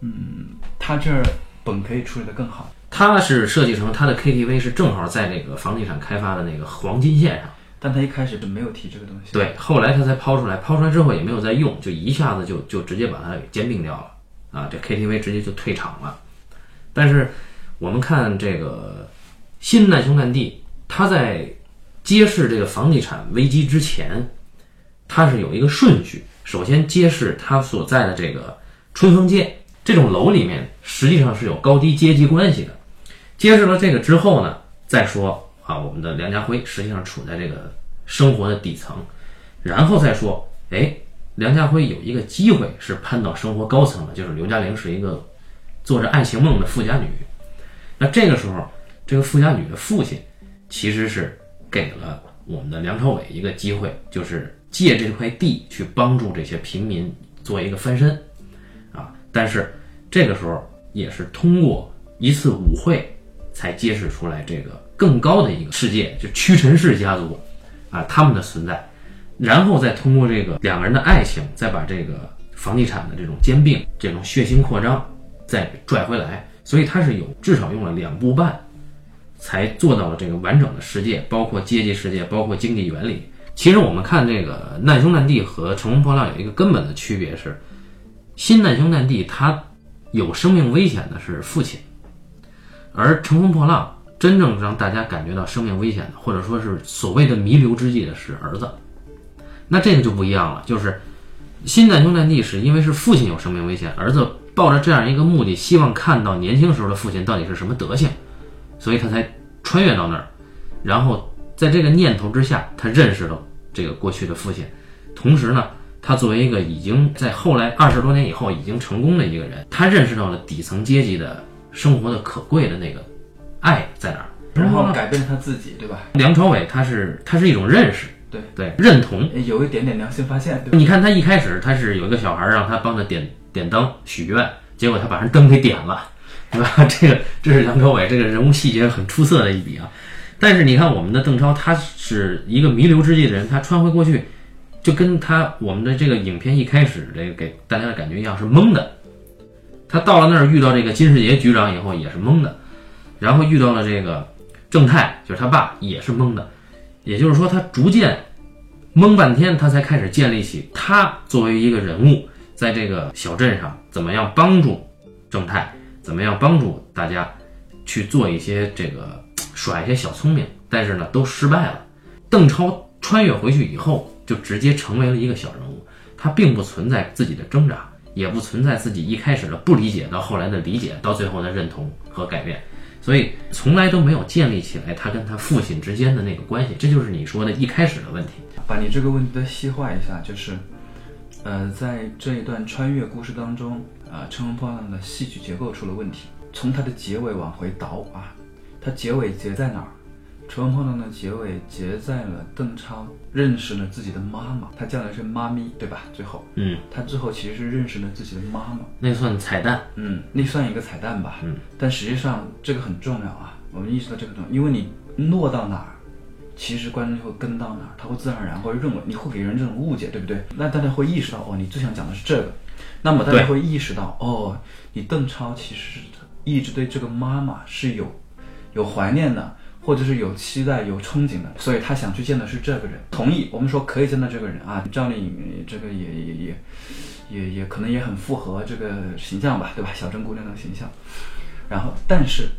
[0.00, 0.46] 嗯，
[0.78, 1.22] 他这儿
[1.64, 7.50] 本可以处理得更好，他是设计成他的 KTV 是正好在那个房地产开发的那个黄金线上。
[7.80, 9.32] 但他一开始就没有提这个东西。
[9.32, 14.68] 对，后来他才抛出来，抛出来之后也没有再用，就一下子就就直接把它给兼并掉了啊！
[14.68, 16.18] 这 KTV 直接就退场了。
[16.92, 17.30] 但是
[17.78, 19.08] 我们看这个
[19.60, 21.46] 新难兄难弟，他在
[22.02, 24.30] 揭示这个房地产危机之前，
[25.06, 26.24] 他是有一个顺序。
[26.42, 28.58] 首先揭示他所在的这个
[28.94, 32.74] 春风街这种楼里面，实际上是有高低阶级关系的。
[33.36, 37.72] 揭示了这个之后呢，再说啊，我们的梁家辉实际上处在这个
[38.06, 38.96] 生活的底层，
[39.62, 40.96] 然后再说，哎，
[41.34, 45.24] 梁家辉有一个机会是攀到生活高层的，就是刘嘉玲是一个
[45.84, 47.06] 做着爱情梦的富家女。
[47.98, 48.66] 那这个时候，
[49.06, 50.18] 这个富家女的父亲
[50.68, 51.38] 其实是
[51.70, 58.10] 给了我们的梁朝伟一个机会，就是借这块地去帮助这些平民做一个翻身
[58.92, 59.12] 啊。
[59.32, 59.72] 但是
[60.10, 63.08] 这个时候也是通过一次舞会
[63.52, 67.38] 才揭示出来这个更高的一个世界，就屈臣氏家族
[67.90, 68.88] 啊他们的存在，
[69.38, 75.06] 然后再通过这个两个人的爱情，再把这个房地产的这种兼并、这种血腥扩张
[75.46, 76.46] 再拽回来。
[76.64, 78.60] 所以它是有至少用了两部半，
[79.38, 83.22] 才做到了这个完整的世界，包括阶级世界，包括经济原理。
[83.54, 87.60] 其实我们看这个难兄难弟和乘风破浪有一个根本的区别是，
[88.36, 89.64] 新难兄难弟他
[90.12, 91.80] 有生命危险的是父亲，
[92.92, 98.68] 而乘风破浪真正让大家感觉到生命危险的，或者说是所谓的弥留之际的是儿子。
[99.68, 101.00] 那这个就不一样了，就是
[101.64, 108.08] 新难兄难弟是因为是父亲有生命危险，儿子抱着这样一个目的，希望看到年轻时候的父亲到底是什么德行，
[108.78, 109.28] 所以他才
[109.62, 110.26] 穿越到那儿，
[110.82, 113.40] 然后在这个念头之下，他认识了
[113.72, 114.64] 这个过去的父亲，
[115.14, 115.66] 同时呢，
[116.00, 123.04] 他作为一个已经在后来二十多年以后已经成功的一个人，他认识到了底层阶级的生活的可贵的那个
[123.60, 124.26] 爱在哪儿。
[124.54, 126.00] 然后改变他自己，对吧？
[126.14, 129.28] 梁朝伟他是他是一种认识，对对认同。
[129.44, 130.76] 有一点点良心发现，对？
[130.76, 136.08] 你看他一开始他是有一个小孩让他帮他点点灯许愿，结果他把人灯给点了，
[136.50, 136.84] 对吧？
[136.88, 139.90] 这个这是梁朝伟这个人物细节很出色的一笔啊。
[140.38, 144.24] 但是你看我们的邓超，他是一个弥留之际的人，他穿回过去，
[144.82, 148.92] 就跟他我们的这个影片一开始这个给大家的感觉一样是懵的。
[149.88, 152.56] 他到了那儿遇到这个金世杰局长以后也是懵的，
[153.18, 154.28] 然后遇到了这个
[154.70, 156.48] 正太，就是他爸也是懵的。
[157.04, 158.18] 也就是说，他逐渐
[158.94, 164.86] 懵半天，他才开始建立起他作为一个人物，在这个小镇上怎么样帮助
[165.30, 165.74] 正太，
[166.08, 167.30] 怎么样帮助大家
[167.84, 169.22] 去做一些这个
[169.54, 171.84] 耍一些小聪明，但是呢都失败了。
[172.30, 182.58] 邓超穿越回去以后，就直接成为了一个小人物，他并不存在自己的挣扎，也不存在自己一开始的不理解到后来的理解，到最后的认同和改变。
[183.02, 188.30] 所以从来都没有建立起来他跟他父亲之间的那个关系，这就是你说的一开始的问题。
[188.66, 190.56] 把你这个问题再细化一下，就是，
[191.44, 196.28] 呃，在这一段穿越故事当中，啊、乘风破浪的戏剧结构出了问题。
[196.52, 198.34] 从它的结尾往回倒啊，
[198.80, 199.88] 它结尾结在哪儿？
[200.48, 206.00] 乘风破浪的结尾结在了邓超认识了自己的妈妈，他叫的是妈咪，对吧？
[206.14, 208.80] 最后，嗯，他最后其实是认识了自己的妈妈。
[208.98, 209.82] 那算彩蛋。
[209.96, 211.36] 嗯，那算一个彩蛋吧。
[211.42, 214.90] 嗯，但实际上这个很重要啊，我们意识到这个重要，因为你
[215.28, 215.92] 落到哪儿，
[216.56, 220.42] 其实观众就会跟到哪儿，他会自然而然会认为你会给人这种误解，对不对？
[220.56, 222.50] 那大家会意识到，哦，你最想讲的是这个，
[223.02, 224.60] 那么大家会意识到，哦，
[224.92, 226.00] 你邓超其实是
[226.44, 228.20] 一直对这个妈妈是有
[228.72, 229.56] 有怀念的。
[229.80, 233.00] 或者是有期待、有憧憬的，所以他想去见的是这个人。
[233.10, 234.84] 同意，我们说可以见到这个人啊。
[234.92, 236.62] 赵丽颖这个也也也
[237.30, 239.90] 也也可能也很符合这个形象吧，对吧？
[239.94, 240.90] 小镇姑娘的形象。
[241.70, 242.50] 然后，但是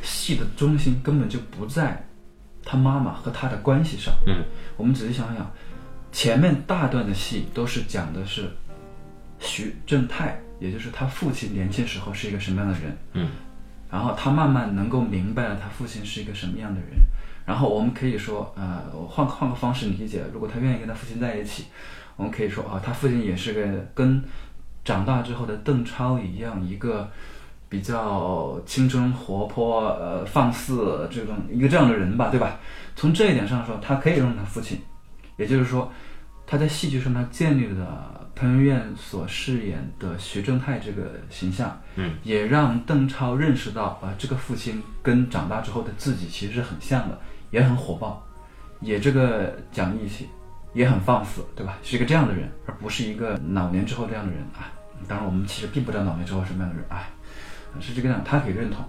[0.00, 2.06] 戏的中心根本就不在
[2.64, 4.14] 他妈妈和他的关系上。
[4.24, 4.44] 嗯，
[4.76, 5.50] 我们仔细想想，
[6.12, 8.48] 前面大段的戏都是讲的是
[9.38, 12.96] 徐正泰，也就是他父亲年轻时候是一个什么样的人。
[13.12, 13.30] 嗯，
[13.90, 16.90] 然后他慢慢能够明白了他父亲是一个什么样的人。
[17.46, 21.64] 然后我们可以说，呃，我换换个方式理解，如果他愿意跟他父亲在一起，
[22.16, 24.22] 我们可以说啊，他父亲也是个跟
[24.84, 27.10] 长大之后的邓超一样，一个
[27.68, 32.58] 比较青春活泼、呃放肆这种一个这样的人吧，对吧？
[32.94, 34.78] 从这一点上说，他可以认他父亲，
[35.38, 35.90] 也就是说，
[36.46, 47.18] 他在戏剧上他建立了彭于晏所饰演的徐正泰这个形象，嗯，也让邓超认识到啊、这个父亲跟长大之后的自己其实是很像的，
[47.50, 48.24] 也很火爆，
[48.80, 50.28] 也这个讲义气，
[50.72, 51.78] 也很放肆，对吧？
[51.82, 54.70] 是一个这样的人，而不是一个老年之后这样的人啊。
[55.08, 57.08] 当然，我们其实并不知道老年之后什么样的人，啊，
[57.80, 58.84] 是这个样，他可以认同。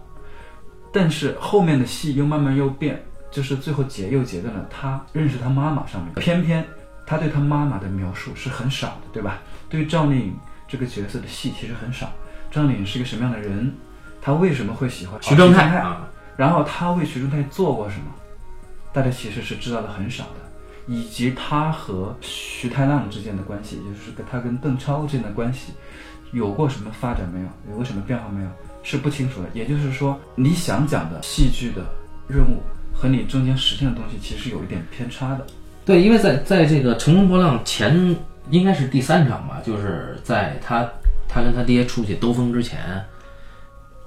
[0.93, 2.99] 但是后面的戏又慢慢又变，
[3.31, 6.13] 就是最后结又结在了他认识他妈妈上面。
[6.15, 6.65] 偏偏
[7.09, 9.39] 他对他妈妈的描述是很少的，对吧？
[9.67, 10.35] 对于赵丽颖
[10.67, 12.07] 这个角色的戏其实很少。
[12.51, 13.73] 赵丽颖是一个什么样的人？
[14.21, 15.79] 她为什么会喜欢徐正泰泰？
[15.79, 18.05] 啊，然后她为徐正太做过什么？
[18.93, 20.35] 大家其实是知道的很少的，
[20.85, 25.73] 以及他和徐太浪之间的关系，也就是跟他跟邓超之间的关系，
[26.31, 27.47] 有过什么发展没有？
[27.71, 28.49] 有过什么变化没有？
[28.83, 29.49] 是不清楚的。
[29.55, 31.83] 也就是说，你想讲的戏剧的
[32.27, 32.61] 任务
[32.93, 35.45] 和你中间实现的东西，其实是有一点偏差的。
[35.89, 38.15] 对，因为在在这个《乘风破浪》前
[38.51, 40.87] 应该是第三场吧，就是在他
[41.27, 42.79] 他跟他爹出去兜风之前，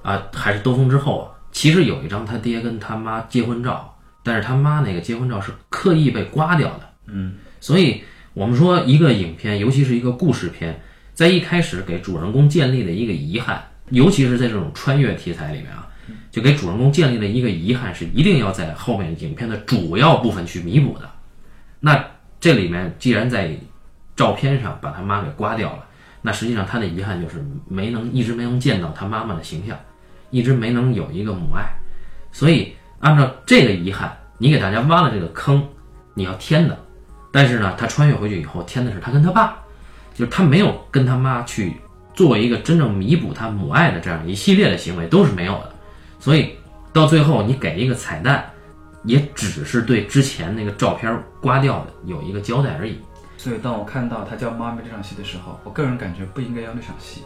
[0.01, 3.93] 啊，还是兜风之后啊，其实有一张他爹跟他妈结婚照，
[4.23, 6.89] 但是他妈那个结婚照是刻意被刮掉的。
[7.07, 8.01] 嗯，所以
[8.33, 10.79] 我们说一个影片，尤其是一个故事片，
[11.13, 15.85] 在一开始给主人公建立的一个遗憾，尤其是在这种穿越题材里面啊，
[16.31, 21.09] 就给主人公建立了一个遗憾，是一定要在后面影片的主要部分去弥补的。
[21.85, 22.01] 那
[22.39, 23.51] 这里面既然在
[24.15, 25.83] 照片上把他妈给刮掉了，
[26.21, 29.77] 那实际上他的遗憾就是没能一直没能见到他妈妈的形象，
[30.29, 31.65] 一直没能有一个母爱。
[32.31, 35.61] 所以按照这个遗憾，你给大家挖了这个坑，
[36.13, 36.79] 你要填的。
[37.33, 39.57] 但是呢，他穿越回去以后填的是他跟他爸，
[40.13, 41.75] 就是他没有跟他妈去
[42.13, 45.73] 做一个真正弥补他母爱的这样一系列的行为都是没有的。
[46.17, 46.55] 所以
[46.93, 48.49] 到最后你给一个彩蛋，
[49.03, 52.99] 也只是对之前那个照片刮掉的有一个交代而已。
[53.37, 57.23] 所以当我看到他叫妈咪这场戏的时候，我个人感觉不应该要那场戏，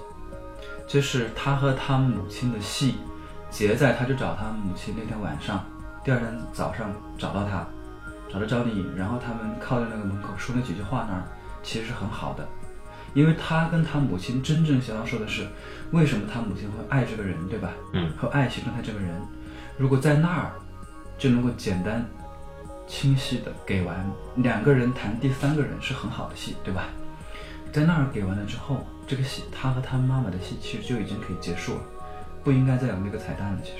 [0.88, 2.96] 就是他和他母亲的戏
[3.52, 5.64] 结在他去找他母亲那天晚上，
[6.04, 7.68] 第二天早上找到他，
[8.34, 11.24] 找到赵丽颖，然后他们靠在那个门口说那几句话那儿，
[11.62, 12.48] 其实是很好的，
[13.14, 15.46] 因为他跟他母亲真正想要说的是，
[15.92, 17.70] 为什么他母亲会爱这个人，对吧？
[17.94, 19.22] 嗯，会爱徐正泰这个人，
[19.78, 20.54] 如果在那儿
[21.18, 22.06] 就能够简单
[22.88, 26.90] 清晰的给完两个人谈第三个人是很好的戏，对吧？
[27.74, 31.82] 在那儿给完了之后，这个戏他和他妈妈的戏其实就已经可以结束了，
[32.44, 33.60] 不应该再有那个彩蛋了。
[33.62, 33.80] 其实，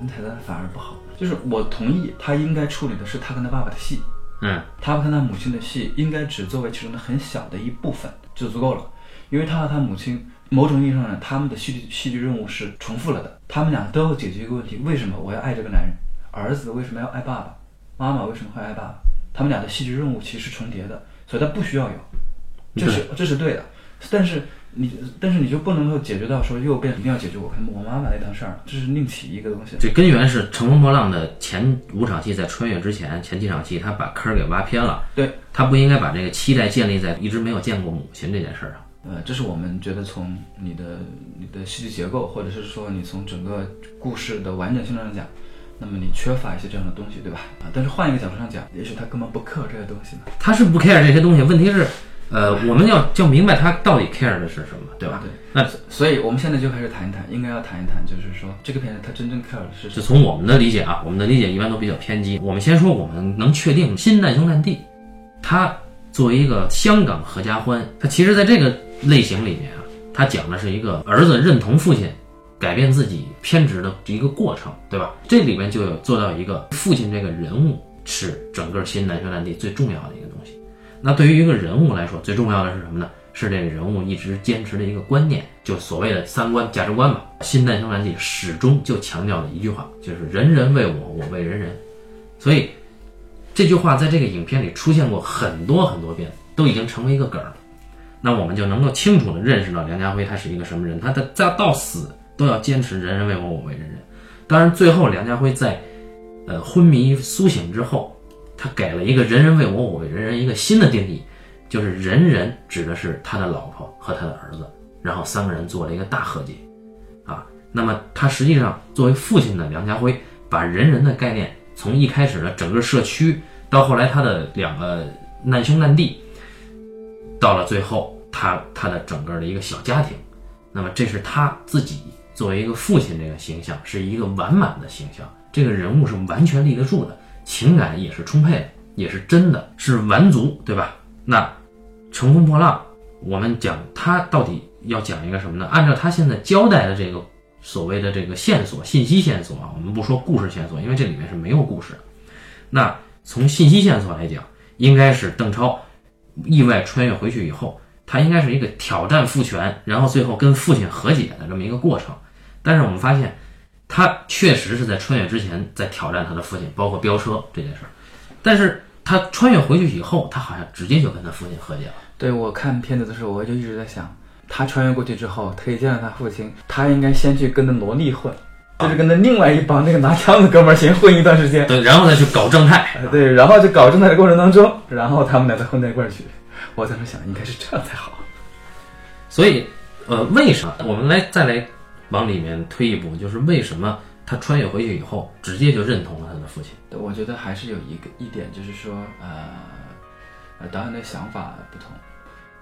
[0.00, 0.96] 那彩蛋反而不好。
[1.16, 4.00] 就是我同意他应该处理的是他跟他爸爸的戏，
[4.42, 8.84] 嗯，他和他母亲的戏应该只作为其中的很小的一部分就足够了，
[9.30, 15.94] 因为他和他母亲某种意义上呢，他们的戏剧戏剧任务是重复了的，他们俩都要解决一个问题：为什么我要爱这个男人？
[16.34, 17.56] 儿子为什么要爱爸爸？
[17.96, 18.94] 妈妈为什么会爱爸爸？
[19.32, 21.94] 他们俩的戏剧任务其实是重叠的，所以他不需要有，
[22.76, 23.64] 这是这是对的。
[24.10, 24.42] 但是
[24.72, 29.76] 你但是你就不能够解决到说又变一定要解决我跟我妈妈那档事儿，这是另起一个东西。
[29.78, 35.02] 这根源是《乘风破浪》的前五场戏在穿越之前，前几场戏他把坑儿给挖偏了。
[35.14, 38.80] 对，他不应该把这个期待建立在一直没有见过母亲这件事儿上。
[39.06, 40.98] 呃，这是我们觉得从你的
[41.38, 43.66] 你的戏剧结构，或者是说你从整个
[43.98, 45.26] 故事的完整性上讲，
[45.78, 47.40] 那么你缺乏一些这样的东西，对吧？
[47.60, 50.22] 啊，但是换一个角度上讲，也许他根本不 care 这些东西呢。
[50.38, 51.86] 他是不 care 这些东西，问题是，
[52.30, 55.20] 呃，我们要要明白他到底 care 的是什么，对吧？
[55.22, 59.94] 对，那所以我们现在就开始谈一谈，应该要谈一谈，就是说这个片子他真正 care 的是什么？
[59.96, 62.38] 就从我们的理解啊，我们的理解一般都比较偏激。
[62.42, 64.76] 我们先说我们能确定《新难兄难弟》，
[65.42, 65.74] 它
[66.12, 69.82] 作为一个香港合家欢，它其实在这个类型里面啊，
[70.14, 72.08] 它讲的是一个儿子认同父亲，
[72.64, 75.12] 改变自己偏执的一个过程，对吧？
[75.28, 80.58] 这里面就有做到一个父亲这个人物是整个《新难兄难弟》最重要的一个东西。
[81.02, 83.10] 那对于一个人物来说，最重要的是什么呢？
[83.34, 87.26] 是这个人物一直坚持的一个观念，就所谓的三观价值观吧。
[87.44, 91.76] 《新难兄难弟》始终就强调的一句话，就是“人人为我，我为人人”。
[92.40, 92.70] 所以
[93.52, 97.52] 这句话在这个影片里出现过很多很多遍，都已经成为一个梗儿。
[98.22, 103.98] 那我们就能够清楚地认识到梁家辉他是一个什么人，他的在到死都要坚持“人人为我，我为人人”。
[104.46, 105.80] 当然，最后梁家辉在
[106.46, 108.16] 呃昏迷苏醒之后，
[108.56, 111.22] 他给了一个“人人为我，我为人人”一个新的定义。
[111.66, 114.64] 就是人人指的是他的老婆和他的儿子，
[115.02, 116.52] 然后三个人做了一个大和解，
[117.24, 125.04] 啊，那么他实际上作为父亲的梁家辉，把人人的概念从一开始的整个社区，到后来他的两个
[125.42, 126.20] 难兄难弟，
[127.40, 130.16] 到了最后他他的整个的一个小家庭，
[130.70, 132.02] 那么这是他自己
[132.34, 140.96] 作为一个父亲这个形象是一个完满的形象，这个人物是完全立得住的，情感也是充沛的，也是真的，是完足，对吧？
[141.24, 141.40] 那
[142.10, 142.82] 《乘风破浪》，
[143.26, 145.66] 我们讲他到底要讲一个什么呢？
[145.66, 147.24] 按照他现在交代的这个
[147.60, 152.00] 所谓的这个线索、信息线索啊，我们不说故事线索，因为这里面是没有故事的。
[152.68, 154.42] 那从信息线索来讲，
[154.76, 155.80] 应该是邓超
[156.44, 162.14] 意外穿越回去以后，他应该是一个挑战父权，然后最后跟父亲和解的这么一个过程。
[162.62, 163.36] 但是我们发现，
[163.88, 167.88] 他确实是在穿越之前在挑战他的父亲，包括飙车这件事儿。
[168.42, 171.92] 但是他穿越回去以后，他好像直接就跟他父亲和解了。
[172.16, 174.14] 对我看片子的时候，我就一直在想，
[174.48, 178.32] 他穿越过去之后，他一见到他父亲，他应该先去跟那萝莉混，
[178.78, 182.76] 就是跟那另外一帮那个拿枪的哥们儿先混一段时间，对，然后再去搞正太。
[182.76, 186.24] 哎对，然后就搞正太的过程当中，然后他们俩再混在一块儿去。
[186.74, 188.18] 我当时想，应该是这样才好。
[189.28, 189.66] 所以，
[190.06, 191.66] 呃，为什么我们来再来
[192.10, 196.72] 往里面推一步，就是为什么他穿越回去以后，直接就认同了他的父亲？
[196.90, 199.48] 对我觉得还是有一个一点，就是说，呃，
[200.60, 201.88] 呃，导演的想法不同，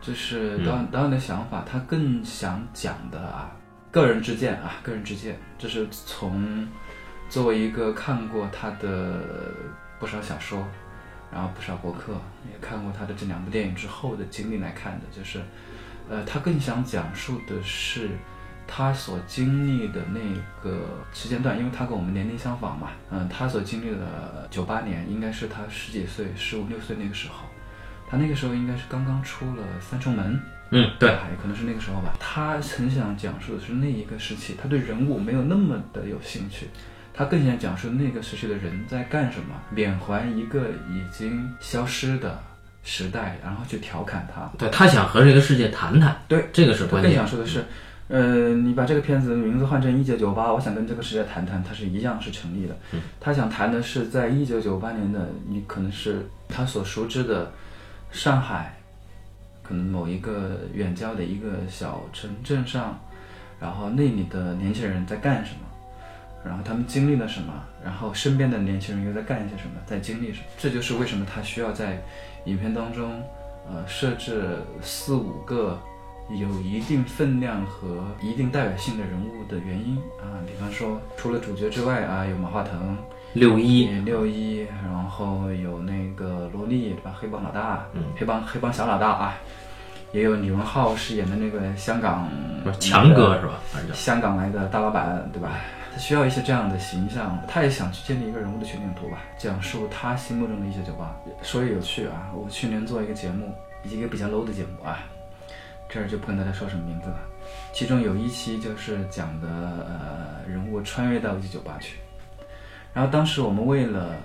[0.01, 3.51] 就是导演、导演的想法，他更想讲的啊，
[3.91, 6.67] 个人之见啊，个人之见，这是从
[7.29, 9.21] 作为一个看过他的
[9.99, 10.67] 不少小说，
[11.33, 12.13] 然后不少博客，
[12.53, 15.41] 也看过他的这两部电影之后的经历来看的，就是，
[16.09, 18.11] 呃，他更想讲述的是。
[18.65, 20.21] 他所经历的那
[20.63, 27.45] 个时间段，因为他跟我们年龄相仿嘛，嗯，他所经历的九八年应该是他十几岁、十五六岁那个时候，
[28.09, 30.35] 他那个时候应该是刚刚出了《三重门》，
[30.71, 32.15] 嗯，对，也可能是那个时候吧。
[32.19, 36.69] 他很想讲述的是那一个时期，他对人物没有那么的有兴趣，
[37.15, 42.39] 他更想讲述那个时期的人在干什么，缅怀一个已经消失的
[42.83, 44.51] 时代，然后去调侃他。
[44.59, 47.11] 对他想和这个世界谈谈，对，这个是关键。
[47.11, 47.65] 更想说的是。
[48.09, 52.77] 呃，你把这个片子的名字换成《一九九八》，我想跟这个世界谈谈，它是一样是成立的。
[53.19, 57.51] 他想谈的是，在一九九八年的，你可能是他所熟知的
[58.11, 58.77] 上海，
[59.63, 63.01] 可能某一个远郊的一个小城镇上，
[63.59, 65.61] 然后那里的年轻人在干什么，
[66.45, 67.53] 然后他们经历了什么，
[67.85, 70.47] 然后身边的年轻人又在干一些什么，在经历什么。
[70.59, 72.03] 这就是为什么他需要在
[72.45, 73.23] 影片当中，
[73.71, 75.79] 呃，设置四五个。
[76.31, 82.97] 有一定分量和一定代表性的人物的原因啊，比方说除了主角之外啊，有马化腾、
[83.35, 87.15] 六一、六一，然后有那个罗莉对吧？
[87.21, 89.35] 黑帮老大，嗯，黑帮黑帮小老大啊，
[90.13, 92.31] 也有李荣浩饰演的那个香港
[92.81, 93.61] 强哥是吧？
[93.93, 95.51] 香港来的大老板对吧？
[95.93, 101.15] 他需要一些这样的形象，他也想去建立一个人物的全景图吧，讲述他心目中的一些酒吧。
[101.43, 103.53] 说也有趣啊，我去年做一个节目，
[103.85, 105.05] 一个比较 low 的节目啊。
[105.89, 107.19] 这儿就不跟大家说什么名字了，
[107.75, 111.99] 其中有一期就是讲的呃人物穿越到一九九八去，
[112.95, 114.17] 然后当时我们为了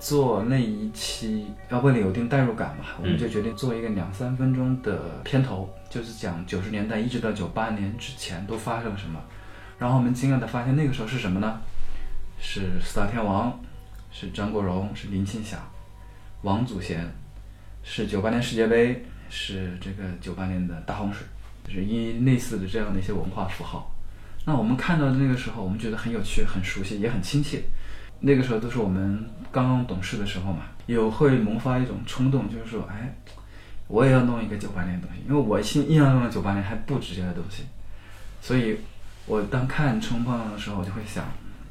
[0.00, 9.20] 做那一期，要为了有一定代入感嘛，我们就决定做一个两三分钟的片头，就是讲九十年代一直到九八年之前都发生了什么，
[9.78, 11.60] 然后我们惊讶的发现那个时候是什么呢？
[12.40, 13.58] 是四大天王，
[14.10, 15.58] 是张国荣，是林青霞，
[16.42, 17.10] 王祖贤，
[17.82, 19.04] 是九八年世界杯。
[19.28, 21.26] 是这个九八年的大洪水，
[21.66, 23.92] 就是因类似的这样的一些文化符号。
[24.44, 27.60] 那我们看到的那个时候，我们觉得很有趣、很熟悉，也很亲切。
[28.20, 33.12] 那个时候都是我们刚刚懂事的时候嘛，有会萌发一种冲动，就是说，哎，
[33.88, 37.64] 我也要弄一个九八年的东西，因为我心印象中的九八年还不止这些东西。
[38.40, 38.78] 所以，
[39.26, 41.24] 我当看《冲浪》的时候，我就会想，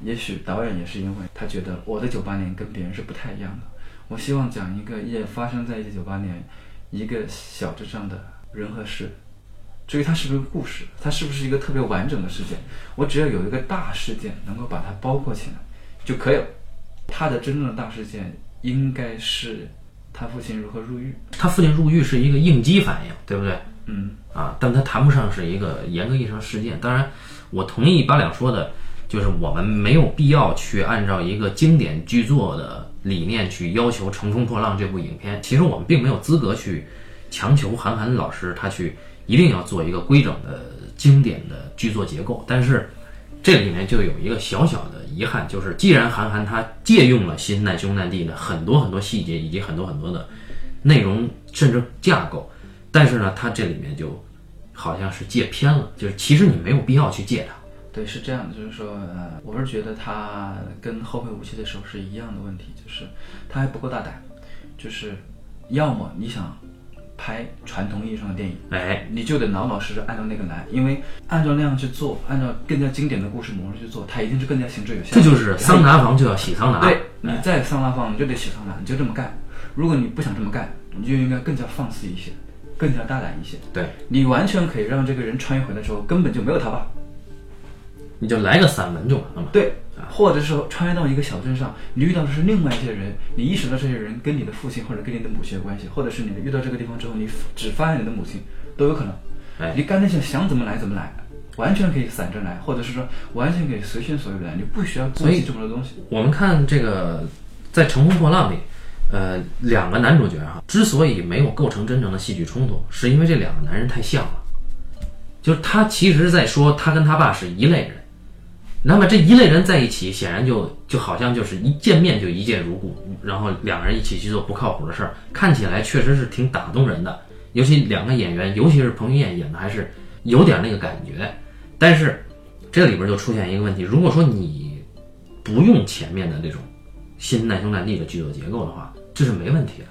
[0.03, 3.67] 也许导演也是因为他觉得我的九八年跟别人是不太一样的。
[4.07, 6.43] 我希望讲一个也发生在一九九八年。
[6.91, 9.11] 一个小镇上的人和事，
[9.85, 12.57] 至于它是不是故事，它是不是一个特别完整的事件，
[12.95, 15.57] 我只要有一个大事件能够把它包括起来
[16.05, 16.45] 就可以了。
[17.05, 19.67] 他的真正的大事件应该是
[20.13, 21.13] 他父亲如何入狱。
[21.31, 23.59] 他父亲入狱是一个应激反应，对不对？
[23.87, 24.11] 嗯。
[24.33, 26.79] 啊，但他谈不上是一个严格意义上事件。
[26.79, 27.11] 当然，
[27.49, 28.71] 我同意八两说的，
[29.07, 32.85] 就是我们没有必要去按照一个经典剧作的。
[33.05, 36.87] 理念去要求《乘风破浪》这部影片，其实我们并没有资格去
[37.29, 38.95] 强求韩寒老师他去
[39.27, 42.43] 一定要做一个规整的经典的剧作结构。
[42.47, 42.89] 但是
[43.43, 50.27] 这里面就有一个小小的遗憾，就是既然韩寒他借用了新难兄难弟的很多很多细节以及很多很多的
[50.81, 52.49] 内容甚至架构，
[52.91, 54.19] 但是呢，他这里面就
[54.75, 57.55] 好像是借偏了，就是其实你没有必要去借它。
[57.91, 63.05] 对，是这样的，就是说，呃，我是觉得他跟后会无期的时候是一样的问题，就是
[63.47, 64.21] 他还不够大胆，
[64.77, 65.15] 就是
[65.69, 66.57] 要么你想
[67.17, 75.11] 拍传统意义上的电影，哎，你就得老老实实按照那个来，因为按照那样去做，按照更加经典的故事模式去做，它一定是更加行之有效。
[75.13, 79.33] 这就是桑拿房就要洗桑拿，对，你在桑拿房你就得洗桑拿，你就这么干。
[79.73, 82.31] 如果你不想这么干，你就应该更加放肆一些，
[82.77, 83.57] 更加大胆一些。
[83.73, 86.87] 对，你完全可以让这个人穿越回来之后根本就没有他爸，
[88.19, 89.47] 你就来个散文就完了嘛。
[89.51, 89.73] 对，
[90.09, 98.41] 或者是说穿越到一个小镇上，你遇到的是另外一些人，你意识到这些人跟你的父亲或者跟你的母亲有关系，或者是你遇到这个地方之后，你只发现你的母亲
[98.77, 99.13] 都有可能。
[99.57, 101.13] 哎你干脆想想怎么来怎么来，
[101.55, 105.91] 完全可以散着来，或者是说完全可以随心所欲来，你不需要顾所以及这么多东西。
[106.09, 107.23] 我们看这个
[107.71, 108.57] 在《乘风破浪》里，
[109.11, 114.43] 呃，两个男主角哈，之所以没有构成真正的戏剧冲突，是因为这两个男人太像了。
[115.41, 117.91] 就是他其实在说他跟他爸是一类人，
[118.81, 127.19] 那么这一类人在一起，显然就就好像就是一见面就一见如故，然后两个人一起去做不靠谱的事儿，看起来确实是挺打动人的。
[127.53, 129.89] 尤其两个演员，尤其是彭于晏演的还是
[130.23, 131.31] 有点那个感觉，
[131.77, 132.25] 但是
[132.71, 134.81] 这里边就出现一个问题，如果说你
[135.43, 136.59] 不用前面的这种
[137.19, 139.87] 新难兄难弟的剧作结构的话，这是没问题的。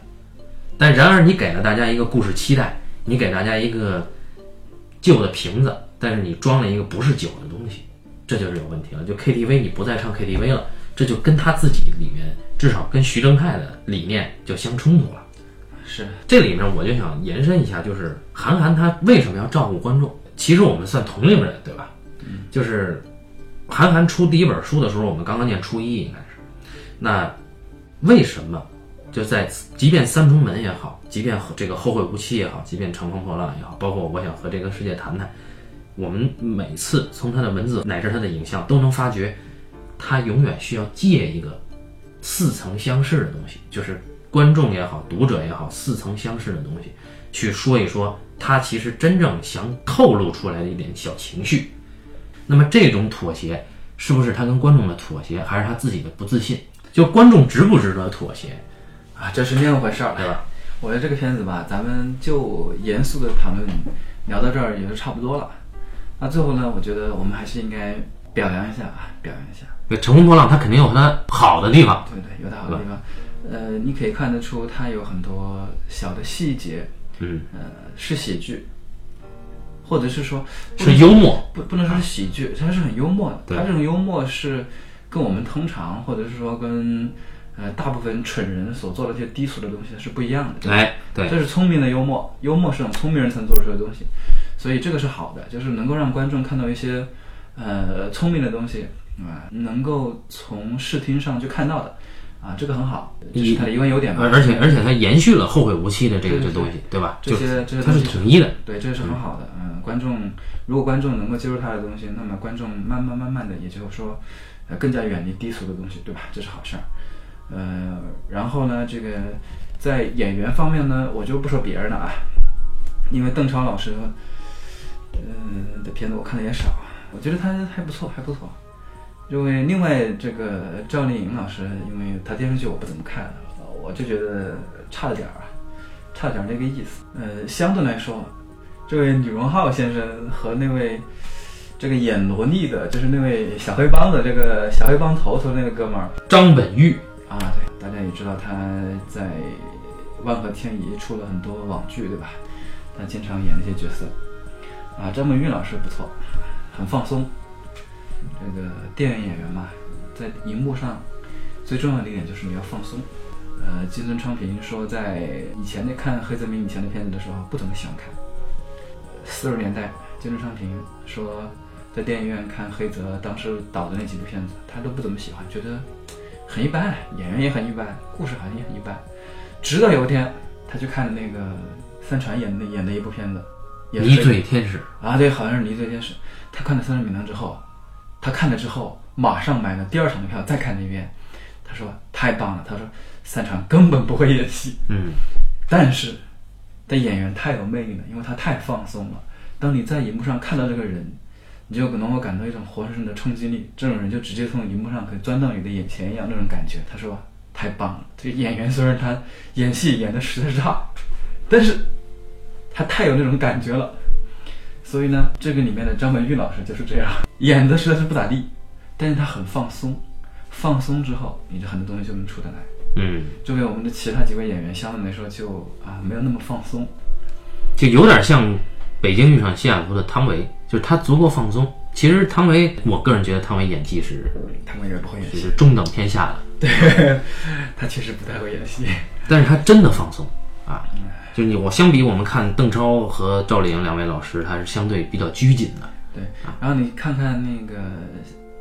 [0.79, 4.07] 但然而你给了大家一个故事期待，你给大家一个
[5.01, 7.83] 旧的瓶子，但是你装了一个不是酒的东西，
[8.27, 9.03] 这就是有问题了。
[9.05, 15.23] 就 KTV 你不再唱 KTV 了，这就跟他自己里面至少跟徐正泰的理念就相冲突了。
[15.87, 20.15] 是，这里面我就想延伸一下，就是韩寒他为什么要照顾观众？
[20.37, 21.91] 其实我们算同龄人，对吧？
[22.51, 23.03] 就是
[23.69, 26.25] 韩寒出第一本书的时候，我们刚刚念初一，应该是。
[26.99, 27.33] 那
[28.01, 28.61] 为什么
[29.15, 35.33] 就在即便三重门也好，即便这个后会无期也好，即便乘风破浪也好，包括我想和这个世界谈谈，
[35.95, 39.37] 我们每次从他的文字乃至他的影像都能发觉，
[39.97, 41.57] 他永远需要借一个
[42.23, 44.03] 似曾相识的东西，就是
[44.33, 46.91] 观众也好，读者也好，似曾相识的东西，
[47.31, 51.71] 去说一说他其实真正想透露出来的一点小情绪。
[52.49, 53.65] 那么这种妥协，
[53.97, 56.59] 是不是他跟观众的妥协，还是他自己的不自信？
[56.93, 58.49] 就观众值不值得妥协，
[59.25, 60.45] 啊，这是另一回事儿，对吧？
[60.83, 63.67] 我觉得这个片子吧，咱们就严肃的谈论，
[64.27, 65.51] 聊到这儿也就差不多了。
[66.21, 67.95] 那最后呢，我觉得我们还是应该
[68.35, 69.65] 表扬一下啊，表扬一下。
[69.89, 73.01] 对，乘风破浪它肯定有它好的地方，对对，有它好的地方。
[73.51, 76.87] 呃，你可以看得出它有很多小的细节，
[77.21, 77.61] 嗯，呃，
[77.97, 78.67] 是喜剧，
[79.89, 80.45] 或者是说
[80.77, 83.57] 是幽默，不不能说是喜剧，它是很幽默的。
[83.57, 84.67] 它这种幽默是
[85.09, 87.11] 跟我们通常，或者是说跟
[87.57, 90.71] 呃大部分蠢人所做的这些低俗的东西是不一样的。
[90.71, 94.05] 哎，对，这是聪明的幽默，幽默是种聪明人才能做出的东西，
[94.57, 97.07] 所以这个是好的，就是能够让观众看到一些
[97.57, 98.87] 呃聪明的东西
[99.17, 101.97] 啊、能够从视听上去看到的
[102.43, 104.25] 啊，这个很好，这是它的一个优点吧。
[104.25, 107.19] 而而且而且它延续了后会无期的这个这东西，对吧？
[107.23, 109.49] 这些这些它是统一的，对，这是很好的。
[109.57, 110.31] 嗯，观众
[110.67, 114.21] 如果观众能够接受他的东西，那么观众慢慢慢慢的，也就是说，
[114.69, 116.23] 呃，更加远离低俗的东西，对吧？
[116.33, 116.83] 这是好事儿。
[117.51, 119.11] 呃，然后呢，这个
[119.79, 122.11] 在演员方面呢，我就不说别人了啊，
[123.11, 123.93] 因为邓超老师，
[125.13, 126.65] 嗯、的片子我看的也少，
[127.13, 128.51] 我觉得他还不错，还不错。
[129.29, 133.33] 因为另外这个赵丽颖老师，因为她电视剧我不怎么看，
[133.83, 134.55] 我就觉得
[134.91, 135.49] 差了点儿啊，
[136.13, 137.05] 差点儿那个意思。
[137.19, 138.23] 呃，相对来说，
[138.87, 141.01] 这位李荣浩先生和那位
[141.79, 146.95] 这个演萝莉的，就是那位小黑帮的这个小黑帮头头那个哥们儿张本煜，
[147.29, 148.53] 啊，对，大家也知道他
[149.09, 149.31] 在
[150.23, 152.31] 万和天宜出了很多网剧，对吧？
[152.97, 154.07] 他经常演那些角色。
[154.97, 156.09] 啊，张本煜老师不错，
[156.77, 157.29] 很放松。
[158.41, 159.69] 这个电影演员嘛，
[160.15, 161.03] 在荧幕上
[161.65, 163.01] 最重要的一点就是你要放松。
[163.67, 168.07] 呃，金尊昌平说，在以前的看黑泽明以前的片子的时候，不怎么喜欢看。
[169.25, 171.43] 四十年代，金尊昌平说，
[171.95, 175.81] 在电影院看黑泽当时导的那几部片子，他都不怎么喜欢，觉得
[176.55, 177.85] 很一般，演员也很一般，
[178.17, 178.97] 故事好像也很一般。
[179.61, 180.33] 直到有一天，
[180.69, 181.45] 他去看了那个
[182.01, 183.43] 三船演的演的一部片子，
[183.91, 186.15] 也是迷黑醉天使，啊，对，好像是《离罪天使》。
[186.53, 187.61] 他看了《三人名单》之后，
[188.21, 191.13] 他看了之后马上买了第二场的票再看了一遍。
[191.65, 192.87] 他说太棒了，他说
[193.25, 195.11] 三船根本不会演戏，嗯，
[195.69, 196.15] 但是
[196.87, 199.21] 但演员太有魅力了，因为他太放松了。
[199.59, 201.05] 当你在荧幕上看到这个人，
[201.69, 206.79] 你就能够感到一种活生生的冲击力，这种人就直接从荧幕上可以钻到你的眼前一样那种感觉。
[206.91, 207.19] 他说
[207.53, 209.17] 太棒了，这个演员虽然他
[209.55, 210.83] 演戏演的实在是差，
[211.49, 211.77] 但是
[212.73, 213.95] 他太有那种感觉了。
[214.83, 218.45] 所以呢，这个里面的张本煜老师就是这样，演的实在是不咋地，
[218.97, 219.99] 但是他很放松，
[220.51, 222.57] 放松之后，你这很多东西就能出得来。
[222.97, 226.87] 嗯，作为我们的其他几位演员，相对来说就啊没有那么放松。
[227.77, 228.57] 就有点像
[229.05, 231.71] 北京遇上西雅图的汤唯，就是他足够放松。
[231.93, 234.33] 其实汤唯，我个人觉得汤唯演技是
[234.65, 237.21] 汤唯也不会演戏，就是中等偏下的，对，
[237.77, 238.87] 他确实不太会演戏。
[239.29, 240.27] 但是他真的放松，
[240.67, 240.83] 啊。
[241.35, 245.91] 就你我相比我们看邓超和赵丽颖两位老师，他是相对比较拘谨的。
[246.15, 246.23] 对，
[246.61, 247.79] 然后你看看那个，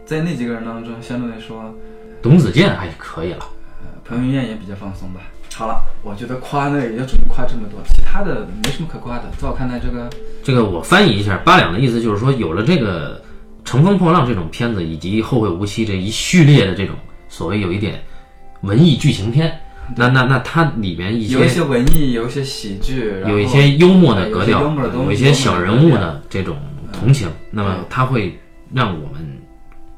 [0.06, 1.74] 在那几个人当中，相对来说，
[2.22, 3.46] 董子健还可以了。
[3.82, 5.22] 呃，彭于晏也比较放松吧。
[5.56, 9.26] 好了，我觉得夸呢也就只能夸这么多，其他的没什么可夸的。
[9.38, 10.10] 在我看来，这个
[10.44, 13.18] 这个我翻译一下，八两的意思就是说，有了这个
[13.64, 16.96] 《乘风破浪》这种片子，以及《后会无期》这一序列的这种
[17.30, 18.04] 所谓有一点
[18.62, 19.60] 文艺剧情片，
[19.96, 24.62] 那那那它里面一些有一些文艺，有一些喜剧，有一些幽默的格调，
[24.96, 26.58] 有一些小人物的这种
[26.92, 28.38] 同情，那么它会
[28.74, 29.40] 让我们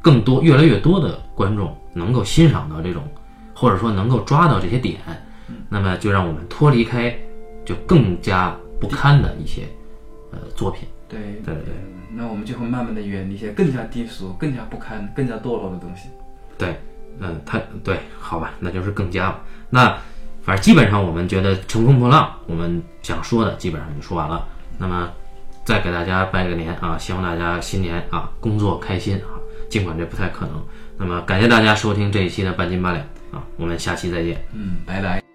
[0.02, 3.02] 更多、越来越多的观众能够欣赏到这种，
[3.54, 5.00] 或者说能够抓到这些点，
[5.70, 7.16] 那么就让我们脱离开
[7.64, 9.64] 就更加不堪的一些
[10.32, 10.88] 呃作品。
[11.08, 11.74] 对对对
[12.12, 16.10] 那我们就会慢慢的远离一些更加低俗、更加不堪、更加堕落的东西。
[16.58, 16.76] 对，
[17.20, 19.42] 嗯，他对，好吧，那就是更加吧。
[19.70, 19.98] 那
[20.42, 24.48] 反正基本上我们觉得《乘风破浪》，我们想说的基本上就说完了。
[24.78, 25.12] 那么
[25.64, 29.38] 再给大家拜个年啊，希望大家新年啊工作开心啊，
[29.70, 30.64] 尽管这不太可能。
[30.98, 34.44] 那么感谢大家收听这一期的半斤八两啊，我们下期再见。
[34.54, 35.35] 嗯，拜拜。